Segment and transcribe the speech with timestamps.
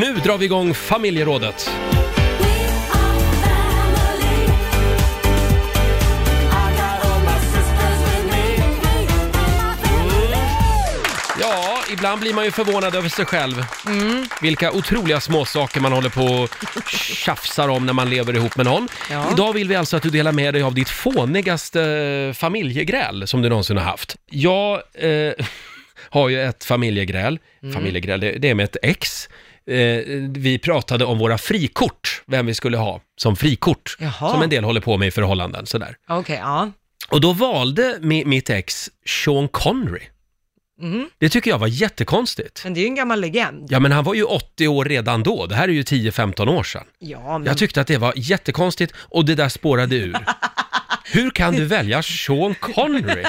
[0.00, 1.70] Nu drar vi igång familjerådet.
[11.40, 13.64] Ja, ibland blir man ju förvånad över sig själv.
[14.42, 16.50] Vilka otroliga småsaker man håller på och
[16.90, 18.88] tjafsar om när man lever ihop med någon.
[19.10, 19.32] Ja.
[19.32, 23.48] Idag vill vi alltså att du delar med dig av ditt fånigaste familjegräl som du
[23.48, 24.16] någonsin har haft.
[24.30, 25.32] Jag eh,
[26.10, 27.38] har ju ett familjegräl.
[27.62, 27.74] Mm.
[27.74, 29.28] Familjegräl, det, det är med ett ex.
[29.70, 33.96] Eh, vi pratade om våra frikort, vem vi skulle ha som frikort.
[33.98, 34.32] Jaha.
[34.32, 35.96] Som en del håller på med i förhållanden, sådär.
[36.08, 36.70] Okej, ja.
[37.08, 40.02] Och då valde mi, mitt ex Sean Connery.
[40.80, 41.10] Mhm.
[41.18, 42.60] Det tycker jag var jättekonstigt.
[42.64, 43.66] Men det är ju en gammal legend.
[43.70, 45.46] Ja, men han var ju 80 år redan då.
[45.46, 46.84] Det här är ju 10-15 år sedan.
[46.98, 47.46] Ja, men...
[47.46, 50.16] Jag tyckte att det var jättekonstigt och det där spårade ur.
[51.04, 53.24] Hur kan du välja Sean Connery?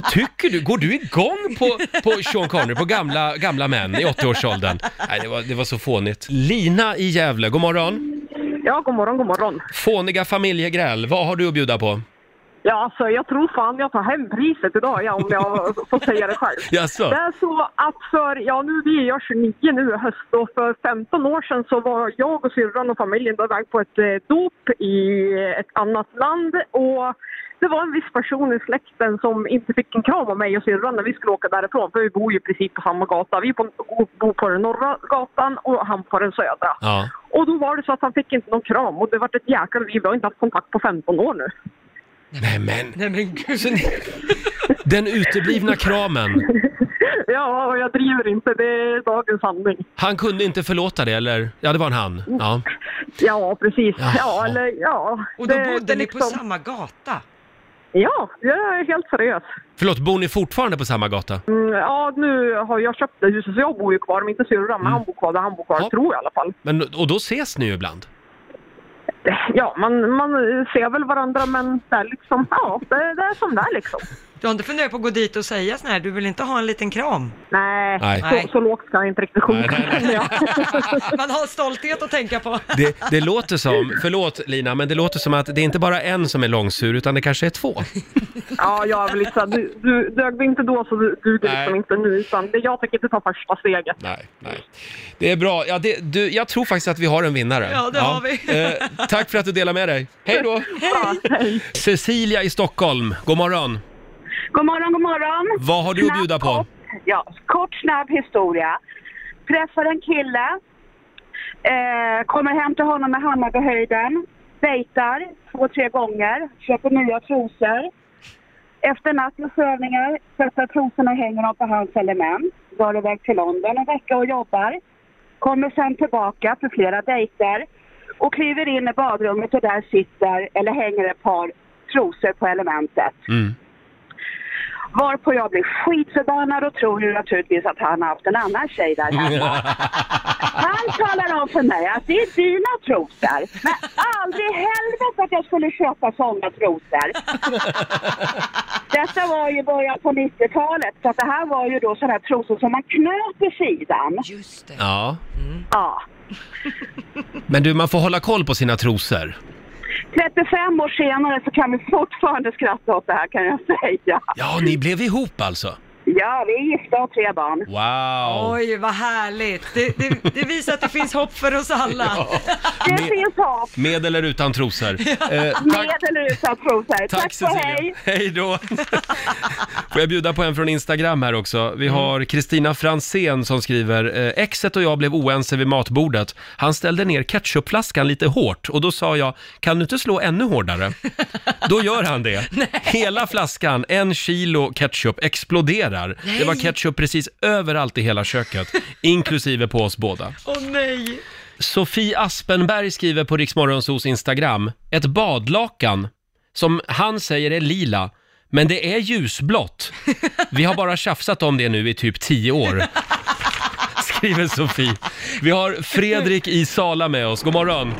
[0.00, 4.78] Tycker du, går du igång på, på Sean Connery, på gamla, gamla män i 80-årsåldern?
[5.08, 6.26] Nej, det var, det var så fånigt.
[6.30, 8.22] Lina i Gävle, god morgon.
[8.64, 9.60] Ja, god morgon, god morgon.
[9.74, 12.00] Fåniga familjegräl, vad har du att bjuda på?
[12.62, 16.26] Ja, alltså jag tror fan jag tar hem priset idag, ja, om jag får säga
[16.26, 16.58] det själv.
[16.70, 17.10] Jaså?
[17.10, 20.48] Det är så att för, ja nu vi är jag 29 nu i höst och
[20.54, 23.98] för 15 år sedan så var jag och syrran och familjen då iväg på ett
[23.98, 27.14] eh, dop i ett annat land och
[27.60, 30.62] det var en viss person i släkten som inte fick en kram av mig och
[30.64, 33.40] syrran när vi skulle åka därifrån för vi bor ju i princip på samma gata.
[33.40, 36.76] Vi bor på den norra gatan och han på den södra.
[36.80, 37.08] Ja.
[37.30, 39.48] Och då var det så att han fick inte någon kram och det var ett
[39.48, 40.00] jäkla liv.
[40.02, 41.46] Vi har inte haft kontakt på 15 år nu.
[42.42, 43.60] Nej men, Nej men gud.
[43.60, 43.82] så ni,
[44.84, 46.30] den uteblivna kramen,
[47.26, 48.54] Ja, och jag driver inte.
[48.54, 49.84] Det är dagens sanning.
[49.96, 51.48] han kunde inte förlåta det eller?
[51.60, 52.22] Ja, det var en han.
[52.38, 52.62] Ja.
[53.20, 53.96] Ja, precis.
[53.98, 54.12] Jaha.
[54.18, 55.24] Ja, eller ja.
[55.38, 57.22] Och då det- bodde det ni på liksom- samma gata?
[57.92, 59.42] Ja, jag är helt seriös.
[59.78, 61.40] Förlåt, bor ni fortfarande på samma gata?
[61.46, 64.44] Mm, ja, nu har jag köpt det huset så jag bor ju kvar, men inte
[64.44, 64.82] syrran.
[64.82, 65.84] Men han bor kvar där han bor kvar, Mm.
[65.84, 65.90] Ja.
[65.90, 66.52] tror jag i alla fall.
[66.62, 68.06] Men, och då ses ni ju ibland?
[69.54, 70.30] Ja, man, man
[70.72, 74.00] ser väl varandra, men det är liksom, ja, det, det är som det är liksom.
[74.40, 76.42] Du har inte funderat på att gå dit och säga sån här, du vill inte
[76.42, 77.32] ha en liten kram?
[77.48, 78.42] Nej, Nej.
[78.42, 79.70] Så, så lågt ska jag inte riktigt sjunka.
[81.18, 82.58] Man har stolthet att tänka på.
[82.76, 86.00] Det, det låter som, förlåt Lina, men det låter som att det är inte bara
[86.00, 87.82] en som är långsur, utan det kanske är två.
[88.58, 91.56] Ja, jag vill liksom, du, du dög vi inte då så du duger Nej.
[91.56, 92.08] liksom inte nu.
[92.08, 93.96] Utan det, jag tänker inte ta första steget.
[93.98, 94.64] Nej, nej.
[95.18, 95.64] Det är bra.
[95.66, 97.68] Ja, det, du, jag tror faktiskt att vi har en vinnare.
[97.72, 98.62] Ja, det har vi.
[98.64, 100.06] Eh, tack för att du delar med dig.
[100.24, 100.62] Hej då!
[100.80, 101.60] Ja, hej.
[101.74, 103.78] Cecilia i Stockholm, god morgon.
[104.52, 105.44] God morgon, god morgon.
[105.58, 106.66] Vad har du att bjuda på?
[107.04, 108.78] Ja, kort snabb historia.
[109.48, 110.46] Träffar en kille,
[111.62, 114.26] eh, kommer hem till honom med Hammarbyhöjden,
[114.60, 115.18] dejtar
[115.52, 117.80] två, tre gånger, köper nya trosor.
[118.80, 123.84] Efter nattens övningar sätter trosorna i hängerna på hans element, drar iväg till London en
[123.84, 124.80] vecka och jobbar.
[125.38, 127.66] Kommer sen tillbaka för flera dejter
[128.18, 131.52] och kliver in i badrummet och där sitter, eller hänger ett par
[131.92, 133.14] trosor på elementet.
[133.28, 133.54] Mm.
[134.92, 138.94] Varpå jag blir skitförbannad och tror ju naturligtvis att han har haft en annan tjej
[138.94, 139.46] där hemma.
[140.66, 143.40] Han talar om för mig att det är dina trosor.
[143.64, 143.74] Men
[144.22, 147.08] aldrig i helvete att jag skulle köpa sådana trosor.
[148.96, 150.94] Detta var ju början på 90-talet.
[151.02, 154.18] Så att det här var ju då sådana här trosor som man knöt i sidan.
[154.24, 154.74] Just det.
[154.78, 155.16] Ja,
[155.72, 156.02] Ja.
[157.46, 159.34] men du, man får hålla koll på sina trosor.
[160.14, 164.20] 35 år senare så kan vi fortfarande skratta åt det här kan jag säga.
[164.36, 165.68] Ja, ni blev ihop alltså?
[166.04, 167.58] Ja, vi är gifta och har tre barn.
[167.68, 168.52] Wow!
[168.54, 169.62] Oj, vad härligt.
[169.74, 172.26] Det, det, det visar att det finns hopp för oss alla.
[172.86, 173.76] Det Med, finns hopp.
[173.76, 174.96] med eller utan trosor.
[175.00, 175.16] Eh,
[175.52, 176.84] tack, Med eller utan trosor.
[176.98, 177.62] tack Tack och Cecilia.
[177.64, 177.94] hej.
[178.04, 178.58] Hej då!
[179.92, 181.74] Får jag bjuda på en från Instagram här också.
[181.76, 186.34] Vi har Kristina Fransén som skriver, eh, exet och jag blev oense vid matbordet.
[186.56, 190.44] Han ställde ner ketchupflaskan lite hårt och då sa jag, kan du inte slå ännu
[190.44, 190.92] hårdare?
[191.68, 192.48] Då gör han det.
[192.82, 195.99] Hela flaskan, en kilo ketchup, exploderar.
[196.06, 198.72] Det var ketchup precis överallt i hela köket,
[199.02, 200.34] inklusive på oss båda.
[200.46, 201.20] Åh nej.
[201.58, 206.08] Sofie Aspenberg skriver på Riksmorgonsos Instagram, ett badlakan
[206.52, 208.10] som han säger är lila,
[208.50, 209.92] men det är ljusblått.
[210.50, 212.82] Vi har bara tjafsat om det nu i typ tio år.
[214.02, 214.94] Skriver Sofie.
[215.42, 217.42] Vi har Fredrik i Sala med oss.
[217.42, 217.94] God morgon.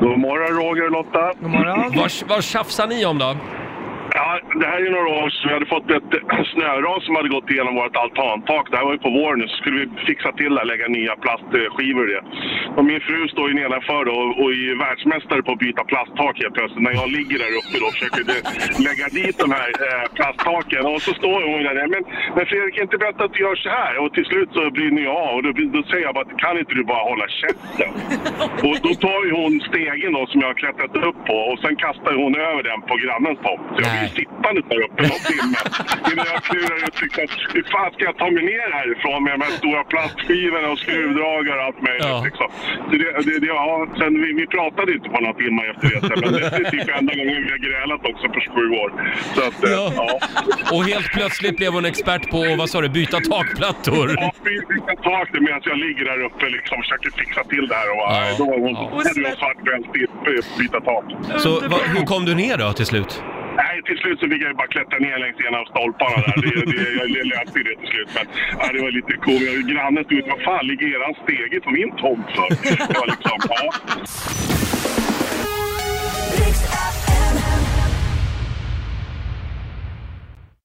[0.00, 1.32] God morgon Roger och Lotta.
[1.40, 1.96] God morgon.
[1.96, 3.36] Vad, vad tjafsar ni om då?
[4.16, 5.48] Ja, det här är några år sedan.
[5.48, 6.10] Vi hade fått ett
[6.54, 8.64] snöras som hade gått igenom vårt altantak.
[8.70, 9.46] Det här var ju på våren nu.
[9.48, 12.24] Så skulle vi fixa till det, lägga nya plastskivor i det.
[12.76, 16.54] Och min fru står ju nedanför då och, är världsmästare på att byta plasttak helt
[16.58, 16.84] plötsligt.
[16.88, 18.22] När jag ligger där uppe då och försöker
[18.88, 20.82] lägga dit de här eh, plasttaken.
[20.92, 21.88] Och så står hon där.
[21.94, 22.02] Men,
[22.36, 23.92] men Fredrik, inte berätta att du gör så här.
[24.02, 25.32] Och till slut så brinner jag av.
[25.36, 27.90] Och då, då säger jag bara, kan inte du bara hålla käften?
[28.68, 31.76] Och då tar ju hon stegen då som jag har klättrat upp på och sen
[31.76, 33.74] kastar hon över den på grannens tomt.
[34.04, 34.24] Blir Nej.
[34.24, 35.58] sittande där uppe någon timme
[36.12, 37.24] innan jag klurar ut liksom,
[37.54, 41.58] hur fan ska jag ta mig ner härifrån med de här stora plastskivorna och skruvdragare
[41.60, 42.22] och allt möjligt Ja.
[42.28, 42.48] liksom.
[42.88, 46.00] Så det, det, det, ja, sen vi, vi pratade inte på några timmar efter det
[46.08, 48.90] sen, men det, det är typ enda gången vi har grälat också på sju år.
[49.36, 49.84] Så att, eh, Ja.
[50.00, 50.10] ja.
[50.74, 54.06] Och helt plötsligt blev hon expert på, vad sa du, byta takplattor.
[54.20, 57.44] Ja, vi vi kan ta det medan jag ligger där uppe liksom och försöker fixa
[57.44, 57.88] till det här.
[57.90, 58.26] Och, Ja.
[58.28, 58.34] ja.
[58.38, 59.36] Då var hon, Ja.
[59.40, 59.88] svart bälte
[60.58, 61.04] byta tak.
[61.44, 63.22] Så vad, hur kom du ner då till slut?
[63.86, 66.36] Till slut så fick jag ju bara klättra ner längs en av stolparna där.
[66.42, 68.08] Det, det, jag löste ju det till slut.
[68.16, 68.26] Men
[68.58, 69.68] ja, det var lite komiskt.
[69.70, 70.28] Grannen stod ut.
[70.28, 72.48] Vad fan ligger eran stege på min tomt för?
[72.88, 73.64] Det var liksom, ja.